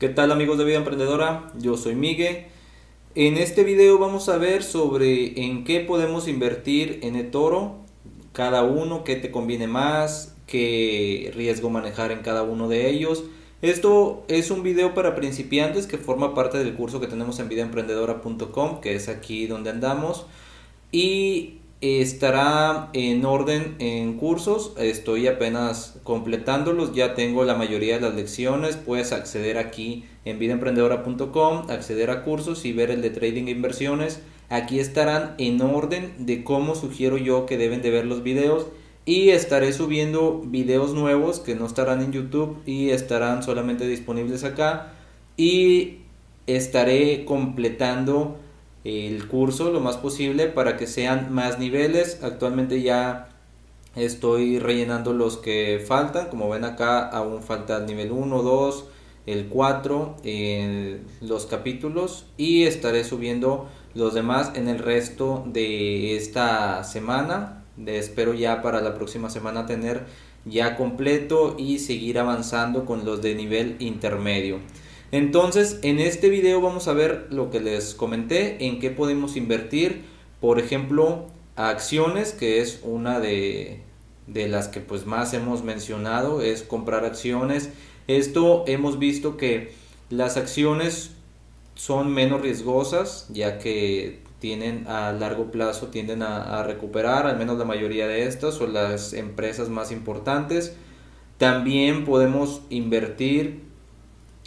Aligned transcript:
¿Qué 0.00 0.08
tal 0.08 0.32
amigos 0.32 0.56
de 0.56 0.64
Vida 0.64 0.78
Emprendedora? 0.78 1.52
Yo 1.58 1.76
soy 1.76 1.94
Miguel. 1.94 2.46
En 3.14 3.36
este 3.36 3.64
video 3.64 3.98
vamos 3.98 4.30
a 4.30 4.38
ver 4.38 4.62
sobre 4.62 5.44
en 5.44 5.62
qué 5.62 5.80
podemos 5.80 6.26
invertir 6.26 7.00
en 7.02 7.16
eToro, 7.16 7.74
cada 8.32 8.62
uno, 8.62 9.04
qué 9.04 9.16
te 9.16 9.30
conviene 9.30 9.66
más, 9.66 10.34
qué 10.46 11.30
riesgo 11.36 11.68
manejar 11.68 12.12
en 12.12 12.20
cada 12.20 12.44
uno 12.44 12.66
de 12.66 12.88
ellos. 12.88 13.24
Esto 13.60 14.24
es 14.28 14.50
un 14.50 14.62
video 14.62 14.94
para 14.94 15.14
principiantes 15.14 15.86
que 15.86 15.98
forma 15.98 16.34
parte 16.34 16.56
del 16.56 16.72
curso 16.72 16.98
que 16.98 17.06
tenemos 17.06 17.38
en 17.38 17.50
vidaemprendedora.com, 17.50 18.80
que 18.80 18.94
es 18.94 19.10
aquí 19.10 19.46
donde 19.46 19.68
andamos. 19.68 20.24
Y 20.92 21.59
estará 21.80 22.90
en 22.92 23.24
orden 23.24 23.76
en 23.78 24.16
cursos. 24.18 24.74
Estoy 24.78 25.26
apenas 25.26 25.98
completándolos. 26.02 26.94
Ya 26.94 27.14
tengo 27.14 27.44
la 27.44 27.54
mayoría 27.54 27.94
de 27.96 28.02
las 28.02 28.14
lecciones. 28.14 28.76
Puedes 28.76 29.12
acceder 29.12 29.58
aquí 29.58 30.04
en 30.24 30.38
vidaemprendedora.com, 30.38 31.70
acceder 31.70 32.10
a 32.10 32.22
cursos 32.22 32.64
y 32.64 32.72
ver 32.72 32.90
el 32.90 33.02
de 33.02 33.10
trading 33.10 33.46
e 33.46 33.52
inversiones. 33.52 34.20
Aquí 34.50 34.78
estarán 34.78 35.34
en 35.38 35.62
orden 35.62 36.12
de 36.18 36.44
cómo 36.44 36.74
sugiero 36.74 37.16
yo 37.16 37.46
que 37.46 37.56
deben 37.56 37.82
de 37.82 37.90
ver 37.90 38.04
los 38.04 38.22
videos. 38.22 38.66
Y 39.06 39.30
estaré 39.30 39.72
subiendo 39.72 40.42
videos 40.44 40.92
nuevos 40.92 41.40
que 41.40 41.54
no 41.54 41.66
estarán 41.66 42.02
en 42.02 42.12
YouTube 42.12 42.58
y 42.66 42.90
estarán 42.90 43.42
solamente 43.42 43.86
disponibles 43.86 44.44
acá. 44.44 44.92
Y 45.36 46.00
estaré 46.46 47.24
completando 47.24 48.36
el 48.84 49.28
curso 49.28 49.70
lo 49.70 49.80
más 49.80 49.96
posible 49.98 50.46
para 50.46 50.76
que 50.76 50.86
sean 50.86 51.32
más 51.32 51.58
niveles. 51.58 52.20
Actualmente 52.22 52.82
ya 52.82 53.28
estoy 53.94 54.58
rellenando 54.58 55.12
los 55.12 55.36
que 55.36 55.84
faltan. 55.86 56.28
Como 56.28 56.48
ven 56.48 56.64
acá 56.64 57.00
aún 57.08 57.42
falta 57.42 57.78
el 57.78 57.86
nivel 57.86 58.12
1, 58.12 58.42
2, 58.42 58.84
el 59.26 59.48
4 59.48 60.16
en 60.24 61.06
los 61.20 61.46
capítulos 61.46 62.26
y 62.36 62.64
estaré 62.64 63.04
subiendo 63.04 63.68
los 63.94 64.14
demás 64.14 64.52
en 64.54 64.68
el 64.68 64.78
resto 64.78 65.44
de 65.46 66.16
esta 66.16 66.84
semana. 66.84 67.64
espero 67.86 68.34
ya 68.34 68.62
para 68.62 68.80
la 68.80 68.94
próxima 68.94 69.30
semana 69.30 69.66
tener 69.66 70.06
ya 70.44 70.76
completo 70.76 71.54
y 71.58 71.78
seguir 71.80 72.18
avanzando 72.18 72.86
con 72.86 73.04
los 73.04 73.20
de 73.20 73.34
nivel 73.34 73.76
intermedio. 73.78 74.58
Entonces, 75.12 75.80
en 75.82 75.98
este 75.98 76.28
video 76.28 76.60
vamos 76.60 76.86
a 76.86 76.92
ver 76.92 77.26
lo 77.30 77.50
que 77.50 77.60
les 77.60 77.94
comenté, 77.94 78.64
en 78.66 78.78
qué 78.78 78.90
podemos 78.90 79.36
invertir, 79.36 80.04
por 80.40 80.60
ejemplo, 80.60 81.26
acciones, 81.56 82.32
que 82.32 82.60
es 82.60 82.80
una 82.84 83.18
de, 83.18 83.80
de 84.28 84.48
las 84.48 84.68
que 84.68 84.80
pues 84.80 85.06
más 85.06 85.34
hemos 85.34 85.64
mencionado, 85.64 86.42
es 86.42 86.62
comprar 86.62 87.04
acciones. 87.04 87.70
Esto 88.06 88.64
hemos 88.68 89.00
visto 89.00 89.36
que 89.36 89.72
las 90.10 90.36
acciones 90.36 91.10
son 91.74 92.12
menos 92.12 92.40
riesgosas, 92.40 93.26
ya 93.30 93.58
que 93.58 94.20
tienen 94.38 94.86
a 94.86 95.12
largo 95.12 95.50
plazo, 95.50 95.88
tienden 95.88 96.22
a, 96.22 96.60
a 96.60 96.62
recuperar, 96.62 97.26
al 97.26 97.36
menos 97.36 97.58
la 97.58 97.64
mayoría 97.64 98.06
de 98.06 98.26
estas, 98.26 98.54
son 98.54 98.72
las 98.72 99.12
empresas 99.12 99.68
más 99.68 99.90
importantes. 99.90 100.76
También 101.36 102.04
podemos 102.04 102.62
invertir 102.70 103.69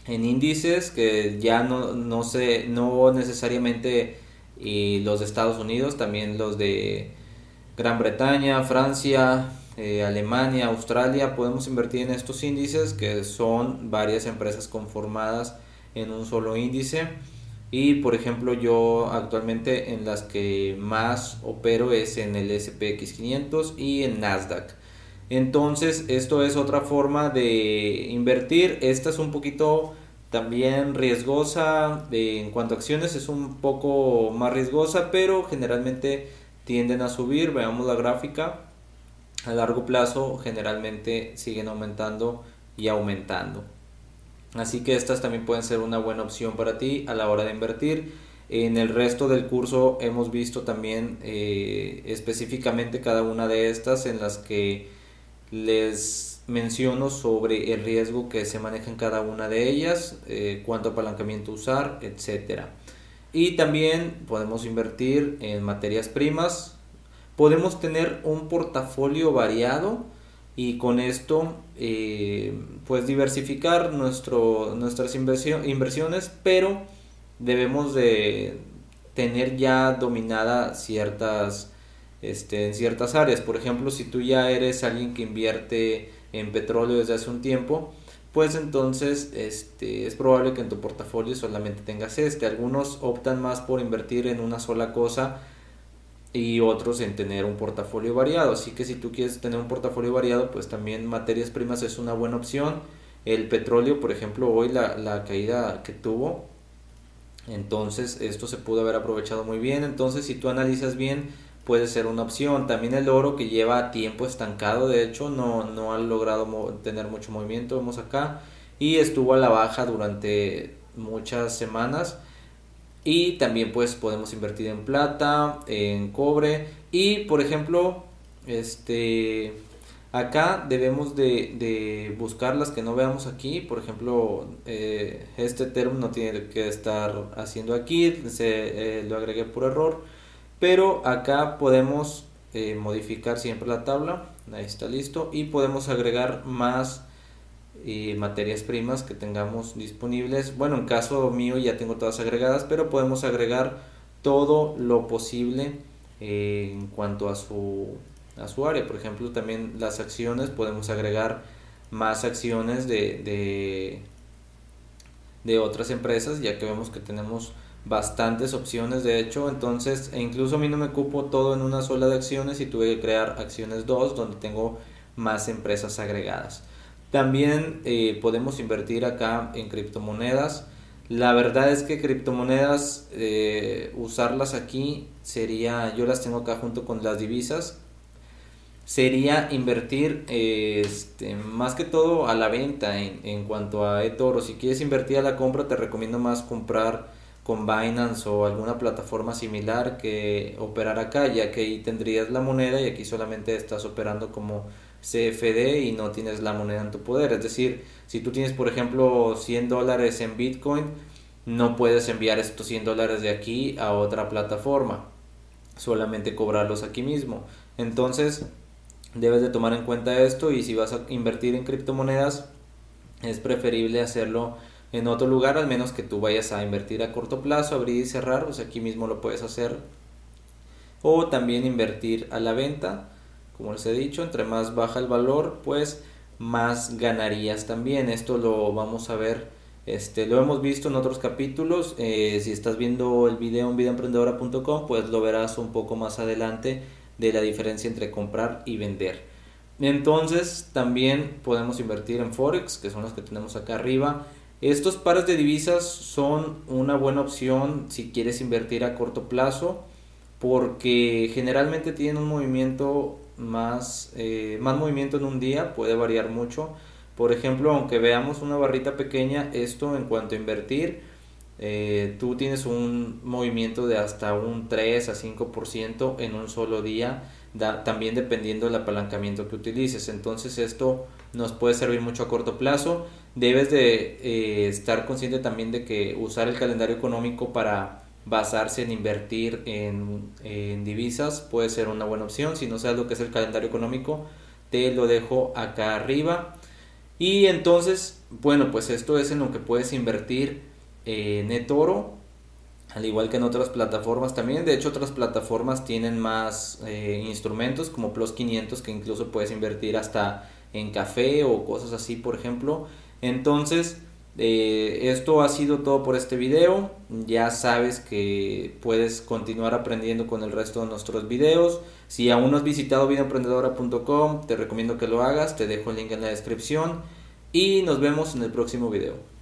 en 0.06 0.26
índices 0.26 0.92
que 0.92 1.40
ya 1.40 1.64
no, 1.64 1.94
no 1.94 2.24
sé, 2.24 2.66
no 2.68 3.12
necesariamente 3.14 4.18
los 4.60 5.20
de 5.20 5.26
Estados 5.26 5.58
Unidos, 5.60 5.98
también 5.98 6.38
los 6.38 6.58
de 6.58 7.12
Gran 7.76 8.00
Bretaña, 8.00 8.64
Francia, 8.64 9.50
eh, 9.78 10.04
Alemania, 10.04 10.68
Australia, 10.68 11.36
podemos 11.36 11.68
invertir 11.68 12.02
en 12.02 12.12
estos 12.12 12.44
índices 12.44 12.94
que 12.94 13.24
son 13.24 13.90
varias 13.90 14.26
empresas 14.26 14.68
conformadas 14.68 15.56
en 15.96 16.12
un 16.12 16.26
solo 16.26 16.56
índice. 16.56 17.08
Y 17.72 17.96
por 17.96 18.14
ejemplo 18.14 18.54
yo 18.54 19.12
actualmente 19.12 19.94
en 19.94 20.06
las 20.06 20.22
que 20.22 20.78
más 20.80 21.40
opero 21.42 21.92
es 21.92 22.18
en 22.18 22.36
el 22.36 22.52
SPX 22.60 23.14
500 23.14 23.74
y 23.78 24.04
en 24.04 24.20
Nasdaq. 24.20 24.76
Entonces, 25.30 26.06
esto 26.08 26.44
es 26.44 26.56
otra 26.56 26.82
forma 26.82 27.30
de 27.30 28.08
invertir. 28.10 28.78
Esta 28.82 29.10
es 29.10 29.20
un 29.20 29.32
poquito 29.32 29.94
también 30.30 30.96
riesgosa. 30.96 32.08
en 32.12 32.52
cuanto 32.52 32.76
a 32.76 32.78
acciones 32.78 33.16
es 33.16 33.30
un 33.30 33.58
poco 33.58 34.32
más 34.32 34.54
riesgosa, 34.54 35.12
pero 35.12 35.44
generalmente 35.44 36.30
tienden 36.66 37.02
a 37.02 37.10
subir. 37.10 37.52
Veamos 37.52 37.86
la 37.86 37.96
gráfica. 37.96 38.62
A 39.46 39.54
largo 39.54 39.86
plazo 39.86 40.38
generalmente 40.38 41.34
siguen 41.36 41.68
aumentando 41.68 42.44
y 42.78 42.88
aumentando. 42.88 43.64
Así 44.56 44.84
que 44.84 44.96
estas 44.96 45.22
también 45.22 45.46
pueden 45.46 45.64
ser 45.64 45.80
una 45.80 45.98
buena 45.98 46.24
opción 46.24 46.54
para 46.54 46.78
ti 46.78 47.06
a 47.08 47.14
la 47.14 47.30
hora 47.30 47.44
de 47.44 47.52
invertir. 47.52 48.14
En 48.50 48.78
el 48.78 48.90
resto 48.90 49.28
del 49.28 49.48
curso 49.48 49.98
hemos 50.02 50.32
visto 50.32 50.62
también 50.62 51.18
eh, 51.24 52.04
específicamente 52.06 53.02
cada 53.02 53.24
una 53.24 53.48
de 53.48 53.70
estas 53.70 54.06
en 54.06 54.20
las 54.20 54.38
que 54.38 54.90
les 55.52 56.42
menciono 56.48 57.10
sobre 57.10 57.74
el 57.74 57.84
riesgo 57.84 58.30
que 58.30 58.46
se 58.46 58.60
maneja 58.60 58.90
en 58.90 58.98
cada 58.98 59.22
una 59.22 59.48
de 59.50 59.70
ellas, 59.70 60.18
eh, 60.28 60.64
cuánto 60.66 60.90
apalancamiento 60.90 61.52
usar, 61.52 62.00
etcétera. 62.02 62.70
Y 63.32 63.56
también 63.56 64.24
podemos 64.28 64.66
invertir 64.66 65.38
en 65.42 65.64
materias 65.64 66.08
primas. 66.08 66.78
Podemos 67.36 67.80
tener 67.80 68.20
un 68.24 68.48
portafolio 68.48 69.32
variado 69.32 70.06
y 70.56 70.78
con 70.78 71.00
esto 71.00 71.56
eh, 71.78 72.54
pues 72.86 73.08
diversificar 73.08 73.92
nuestro, 73.94 74.76
nuestras 74.76 75.16
inversiones, 75.16 76.32
pero 76.44 76.84
debemos 77.40 77.96
de 77.96 78.60
tener 79.16 79.58
ya 79.58 79.94
dominada 79.94 80.76
ciertas 80.76 81.73
este, 82.24 82.68
en 82.68 82.74
ciertas 82.74 83.14
áreas. 83.14 83.42
Por 83.42 83.58
ejemplo, 83.58 83.92
si 83.92 84.06
tú 84.06 84.22
ya 84.22 84.50
eres 84.50 84.84
alguien 84.84 85.14
que 85.14 85.22
invierte 85.22 86.10
en 86.32 86.52
petróleo 86.52 86.98
desde 86.98 87.14
hace 87.14 87.30
un 87.30 87.42
tiempo, 87.42 87.94
pues 88.32 88.56
entonces 88.56 89.32
este, 89.36 90.08
es 90.08 90.16
probable 90.16 90.54
que 90.54 90.62
en 90.62 90.70
tu 90.70 90.80
portafolio 90.80 91.36
solamente 91.36 91.84
tengas 91.84 92.18
este. 92.18 92.48
Algunos 92.48 93.00
optan 93.02 93.42
más 93.42 93.62
por 93.62 93.82
invertir 93.82 94.26
en 94.28 94.40
una 94.40 94.60
sola 94.60 94.94
cosa 94.94 95.42
y 96.32 96.62
otros 96.62 97.02
en 97.02 97.16
tener 97.16 97.46
un 97.46 97.58
portafolio 97.58 98.16
variado. 98.16 98.54
Así 98.54 98.72
que 98.72 98.86
si 98.86 98.96
tú 98.96 99.12
quieres 99.12 99.40
tener 99.40 99.60
un 99.60 99.68
portafolio 99.68 100.14
variado, 100.14 100.50
pues 100.50 100.68
también 100.70 101.06
materias 101.06 101.52
primas 101.52 101.84
es 101.84 102.00
una 102.00 102.14
buena 102.14 102.38
opción. 102.38 102.82
El 103.26 103.50
petróleo, 103.50 104.00
por 104.00 104.12
ejemplo, 104.12 104.52
hoy 104.52 104.70
la, 104.70 104.98
la 104.98 105.26
caída 105.26 105.84
que 105.84 105.94
tuvo, 105.94 106.46
entonces 107.48 108.22
esto 108.22 108.48
se 108.48 108.58
pudo 108.58 108.82
haber 108.82 108.96
aprovechado 108.96 109.44
muy 109.44 109.60
bien. 109.60 109.84
Entonces 109.84 110.26
si 110.26 110.36
tú 110.36 110.50
analizas 110.50 110.96
bien, 110.96 111.30
puede 111.66 111.88
ser 111.88 112.08
una 112.08 112.24
opción. 112.24 112.68
También 112.68 112.94
el 112.94 113.10
oro 113.10 113.36
que 113.36 113.50
lleva 113.50 113.92
tiempo 113.92 114.26
estancado, 114.26 114.88
de 114.88 115.04
hecho 115.04 115.30
no, 115.30 115.66
no 115.66 115.94
ha 115.94 115.98
logrado 115.98 116.46
tener 116.84 117.08
mucho 117.08 117.32
movimiento, 117.32 117.78
vemos 117.78 117.98
acá, 117.98 118.42
y 118.80 118.98
estuvo 118.98 119.34
a 119.34 119.38
la 119.38 119.50
baja 119.50 119.86
durante 119.86 120.76
muchas 120.96 121.58
semanas. 121.58 122.20
Y 123.06 123.34
también 123.34 123.72
pues 123.74 123.96
podemos 123.96 124.32
invertir 124.34 124.68
en 124.68 124.86
plata, 124.86 125.60
en 125.68 126.12
cobre 126.12 126.68
y 126.92 127.26
por 127.26 127.42
ejemplo, 127.42 128.04
este 128.48 129.54
acá 130.14 130.66
debemos 130.70 131.16
de, 131.16 132.16
buscar 132.18 132.56
las 132.56 132.72
que 132.72 132.82
no 132.82 132.96
veamos 132.96 133.28
aquí. 133.28 133.60
Por 133.60 133.80
ejemplo, 133.80 134.48
eh, 134.66 135.28
este 135.38 135.66
término 135.66 136.00
no 136.00 136.12
tiene 136.12 136.48
que 136.48 136.68
estar 136.70 137.32
haciendo 137.36 137.74
aquí, 137.74 138.14
se, 138.30 139.00
eh, 139.00 139.04
lo 139.04 139.18
agregué 139.18 139.44
por 139.44 139.66
error 139.66 140.04
pero 140.64 141.06
acá 141.06 141.58
podemos 141.58 142.24
eh, 142.54 142.76
modificar 142.76 143.38
siempre 143.38 143.68
la 143.68 143.84
tabla. 143.84 144.30
Ahí 144.54 144.64
está 144.64 144.88
listo. 144.88 145.30
Y 145.34 145.44
podemos 145.44 145.90
agregar 145.90 146.46
más 146.46 147.04
eh, 147.84 148.16
materias 148.18 148.64
primas 148.64 149.04
que 149.04 149.14
tengamos 149.14 149.78
disponibles. 149.78 150.58
Bueno 150.58 150.78
en 150.78 150.86
caso 150.86 151.30
mío 151.32 151.58
ya 151.58 151.76
tengo 151.76 151.98
todas 151.98 152.22
agregadas 152.22 152.64
pero 152.64 152.90
podemos 152.90 153.26
agregar 153.26 153.80
todo 154.22 154.78
lo 154.78 155.06
posible 155.08 155.80
eh, 156.22 156.70
en 156.72 156.88
cuanto 156.88 157.28
a 157.28 157.36
su 157.36 157.98
a 158.38 158.48
su 158.48 158.66
área. 158.66 158.88
Por 158.88 158.96
ejemplo 158.96 159.32
también 159.32 159.74
las 159.80 160.00
acciones 160.00 160.50
podemos 160.50 160.90
agregar 160.90 161.44
más 161.92 162.24
acciones 162.24 162.88
de, 162.88 163.22
de, 163.22 164.02
de 165.44 165.60
otras 165.60 165.90
empresas 165.90 166.40
ya 166.40 166.58
que 166.58 166.66
vemos 166.66 166.90
que 166.90 167.02
tenemos 167.02 167.52
bastantes 167.86 168.54
opciones 168.54 169.04
de 169.04 169.20
hecho 169.20 169.50
entonces 169.50 170.12
e 170.14 170.22
incluso 170.22 170.56
a 170.56 170.60
mí 170.60 170.70
no 170.70 170.78
me 170.78 170.90
cupo 170.90 171.26
todo 171.26 171.54
en 171.54 171.62
una 171.62 171.82
sola 171.82 172.08
de 172.08 172.16
acciones 172.16 172.62
y 172.62 172.66
tuve 172.66 172.96
que 172.96 173.02
crear 173.02 173.36
acciones 173.40 173.86
2 173.86 174.16
donde 174.16 174.38
tengo 174.38 174.80
más 175.16 175.50
empresas 175.50 176.00
agregadas 176.00 176.64
también 177.12 177.82
eh, 177.84 178.18
podemos 178.22 178.60
invertir 178.60 179.06
acá 179.06 179.52
en 179.54 179.68
criptomonedas 179.68 180.68
la 181.10 181.34
verdad 181.34 181.72
es 181.72 181.84
que 181.84 182.02
criptomonedas 182.02 183.10
eh, 183.12 183.94
usarlas 183.98 184.54
aquí 184.54 185.10
sería 185.22 185.94
yo 185.96 186.06
las 186.06 186.22
tengo 186.24 186.38
acá 186.38 186.58
junto 186.62 186.86
con 186.86 187.04
las 187.04 187.20
divisas 187.20 187.80
sería 188.86 189.50
invertir 189.52 190.26
este, 190.28 191.36
más 191.36 191.76
que 191.76 191.84
todo 191.84 192.28
a 192.28 192.36
la 192.36 192.48
venta 192.48 193.00
en, 193.00 193.22
en 193.24 193.46
cuanto 193.46 193.88
a 193.88 194.04
eToro. 194.04 194.42
Si 194.42 194.56
quieres 194.56 194.82
invertir 194.82 195.18
a 195.18 195.22
la 195.22 195.36
compra, 195.38 195.68
te 195.68 195.76
recomiendo 195.76 196.20
más 196.20 196.42
comprar 196.42 197.08
con 197.44 197.66
Binance 197.66 198.28
o 198.30 198.46
alguna 198.46 198.78
plataforma 198.78 199.36
similar 199.36 199.98
que 199.98 200.56
operar 200.60 200.98
acá, 200.98 201.28
ya 201.28 201.52
que 201.52 201.62
ahí 201.62 201.80
tendrías 201.80 202.30
la 202.30 202.40
moneda 202.40 202.80
y 202.80 202.86
aquí 202.86 203.04
solamente 203.04 203.56
estás 203.56 203.84
operando 203.86 204.32
como 204.32 204.66
CFD 205.02 205.82
y 205.84 205.92
no 205.92 206.12
tienes 206.12 206.42
la 206.42 206.54
moneda 206.54 206.82
en 206.82 206.92
tu 206.92 207.00
poder. 207.00 207.34
Es 207.34 207.44
decir, 207.44 207.84
si 208.08 208.22
tú 208.22 208.32
tienes, 208.32 208.54
por 208.54 208.70
ejemplo, 208.70 209.36
100 209.36 209.68
dólares 209.68 210.22
en 210.22 210.38
Bitcoin, 210.38 210.86
no 211.46 211.76
puedes 211.76 212.08
enviar 212.08 212.40
estos 212.40 212.68
100 212.68 212.86
dólares 212.86 213.22
de 213.22 213.30
aquí 213.30 213.78
a 213.78 213.92
otra 213.92 214.30
plataforma, 214.30 215.10
solamente 215.76 216.36
cobrarlos 216.36 216.84
aquí 216.84 217.04
mismo. 217.04 217.44
Entonces, 217.78 218.46
debes 219.14 219.42
de 219.42 219.50
tomar 219.50 219.74
en 219.74 219.84
cuenta 219.84 220.22
esto 220.22 220.52
y 220.52 220.64
si 220.64 220.76
vas 220.76 220.94
a 220.94 221.02
invertir 221.10 221.56
en 221.56 221.66
criptomonedas, 221.66 222.50
es 223.22 223.40
preferible 223.40 224.00
hacerlo 224.00 224.56
en 224.94 225.08
otro 225.08 225.28
lugar, 225.28 225.58
al 225.58 225.68
menos 225.68 225.92
que 225.92 226.04
tú 226.04 226.22
vayas 226.22 226.52
a 226.52 226.64
invertir 226.64 227.02
a 227.02 227.12
corto 227.12 227.42
plazo, 227.42 227.76
abrir 227.76 228.04
y 228.04 228.06
cerrar, 228.06 228.46
pues 228.46 228.60
aquí 228.60 228.80
mismo 228.80 229.08
lo 229.08 229.22
puedes 229.22 229.42
hacer. 229.42 229.80
O 231.02 231.28
también 231.28 231.66
invertir 231.66 232.28
a 232.30 232.40
la 232.40 232.54
venta, 232.54 233.10
como 233.58 233.74
les 233.74 233.86
he 233.88 233.92
dicho, 233.92 234.24
entre 234.24 234.44
más 234.44 234.76
baja 234.76 235.00
el 235.00 235.08
valor, 235.08 235.62
pues 235.64 236.04
más 236.38 236.98
ganarías 236.98 237.66
también. 237.66 238.08
Esto 238.08 238.38
lo 238.38 238.72
vamos 238.72 239.10
a 239.10 239.16
ver, 239.16 239.50
este, 239.88 240.28
lo 240.28 240.40
hemos 240.40 240.62
visto 240.62 240.90
en 240.90 240.96
otros 240.96 241.18
capítulos. 241.18 241.96
Eh, 241.98 242.40
si 242.44 242.52
estás 242.52 242.78
viendo 242.78 243.28
el 243.28 243.38
video 243.38 243.72
en 243.72 243.78
videoemprendedora.com, 243.78 244.86
pues 244.86 245.10
lo 245.10 245.22
verás 245.22 245.58
un 245.58 245.72
poco 245.72 245.96
más 245.96 246.20
adelante 246.20 246.84
de 247.18 247.34
la 247.34 247.42
diferencia 247.42 247.90
entre 247.90 248.12
comprar 248.12 248.62
y 248.68 248.78
vender. 248.78 249.24
Entonces 249.80 250.70
también 250.72 251.40
podemos 251.44 251.80
invertir 251.80 252.20
en 252.20 252.32
Forex, 252.32 252.78
que 252.78 252.92
son 252.92 253.02
los 253.02 253.14
que 253.14 253.24
tenemos 253.24 253.56
acá 253.56 253.76
arriba. 253.76 254.28
Estos 254.64 254.96
pares 254.96 255.28
de 255.28 255.36
divisas 255.36 255.86
son 255.86 256.60
una 256.70 256.96
buena 256.96 257.20
opción 257.20 257.88
si 257.90 258.12
quieres 258.12 258.40
invertir 258.40 258.86
a 258.86 258.96
corto 258.96 259.28
plazo 259.28 259.84
porque 260.40 261.30
generalmente 261.34 261.92
tienen 261.92 262.16
un 262.16 262.30
movimiento 262.30 263.20
más, 263.36 264.14
eh, 264.16 264.58
más 264.62 264.78
movimiento 264.78 265.18
en 265.18 265.26
un 265.26 265.42
día, 265.42 265.76
puede 265.76 265.96
variar 265.96 266.30
mucho. 266.30 266.70
Por 267.18 267.34
ejemplo, 267.34 267.74
aunque 267.74 268.00
veamos 268.00 268.42
una 268.42 268.56
barrita 268.56 268.96
pequeña, 268.96 269.50
esto 269.52 269.98
en 269.98 270.06
cuanto 270.06 270.34
a 270.34 270.38
invertir, 270.38 271.02
eh, 271.60 272.16
tú 272.18 272.38
tienes 272.38 272.66
un 272.66 273.20
movimiento 273.22 273.86
de 273.86 273.98
hasta 273.98 274.34
un 274.34 274.70
3 274.70 275.10
a 275.10 275.14
5% 275.14 276.16
en 276.20 276.36
un 276.36 276.48
solo 276.48 276.82
día, 276.82 277.30
también 277.58 278.16
dependiendo 278.16 278.66
del 278.66 278.76
apalancamiento 278.76 279.48
que 279.48 279.56
utilices. 279.56 280.10
Entonces 280.10 280.58
esto 280.58 281.08
nos 281.34 281.52
puede 281.52 281.74
servir 281.74 282.02
mucho 282.02 282.24
a 282.24 282.28
corto 282.28 282.58
plazo 282.58 283.08
debes 283.36 283.72
de 283.72 284.20
eh, 284.22 284.68
estar 284.68 285.06
consciente 285.06 285.40
también 285.40 285.72
de 285.72 285.86
que 285.86 286.16
usar 286.20 286.48
el 286.48 286.58
calendario 286.58 286.96
económico 286.96 287.54
para 287.54 288.04
basarse 288.26 288.84
en 288.84 288.92
invertir 288.92 289.64
en, 289.66 290.84
divisas 290.86 291.42
puede 291.42 291.70
ser 291.70 291.88
una 291.88 292.06
buena 292.06 292.26
opción. 292.26 292.56
Si 292.56 292.68
no 292.68 292.80
sabes 292.80 292.98
lo 292.98 293.08
que 293.08 293.16
es 293.16 293.20
el 293.20 293.32
calendario 293.32 293.68
económico, 293.68 294.26
te 294.70 294.94
lo 294.94 295.08
dejo 295.08 295.54
acá 295.56 295.96
arriba. 295.96 296.56
Y 297.20 297.46
entonces, 297.48 298.22
bueno, 298.30 298.72
pues 298.72 298.90
esto 298.90 299.18
es 299.18 299.32
en 299.32 299.40
lo 299.40 299.52
que 299.52 299.60
puedes 299.60 299.94
invertir 299.94 300.62
en 301.06 301.52
eToro, 301.52 302.14
al 302.96 303.06
igual 303.06 303.30
que 303.30 303.38
en 303.38 303.44
otras 303.44 303.70
plataformas 303.70 304.36
también. 304.36 304.66
De 304.66 304.74
hecho, 304.74 304.90
otras 304.90 305.12
plataformas 305.12 305.86
tienen 305.86 306.20
más 306.20 306.82
eh, 306.86 307.24
instrumentos 307.28 307.90
como 307.90 308.14
Plus 308.14 308.32
500 308.32 308.82
que 308.82 308.92
incluso 308.92 309.32
puedes 309.32 309.52
invertir 309.52 309.98
hasta 309.98 310.50
en 310.74 310.92
café 310.92 311.44
o 311.44 311.66
cosas 311.66 311.94
así, 311.94 312.16
por 312.16 312.36
ejemplo. 312.36 312.88
Entonces, 313.22 313.98
eh, 314.38 315.12
esto 315.12 315.42
ha 315.42 315.50
sido 315.50 315.80
todo 315.80 316.04
por 316.04 316.16
este 316.16 316.36
video. 316.36 316.92
Ya 317.26 317.52
sabes 317.52 318.00
que 318.00 318.78
puedes 318.82 319.22
continuar 319.22 319.74
aprendiendo 319.74 320.28
con 320.28 320.44
el 320.44 320.52
resto 320.52 320.82
de 320.82 320.88
nuestros 320.88 321.28
videos. 321.28 321.82
Si 322.08 322.30
aún 322.30 322.52
no 322.52 322.58
has 322.58 322.64
visitado 322.64 323.08
videoemprendedora.com, 323.08 324.42
te 324.46 324.56
recomiendo 324.56 324.98
que 324.98 325.08
lo 325.08 325.24
hagas. 325.24 325.56
Te 325.56 325.68
dejo 325.68 325.92
el 325.92 325.98
link 325.98 326.12
en 326.12 326.22
la 326.22 326.28
descripción. 326.28 327.02
Y 327.52 327.84
nos 327.84 328.00
vemos 328.00 328.36
en 328.36 328.44
el 328.44 328.52
próximo 328.52 328.90
video. 328.90 329.33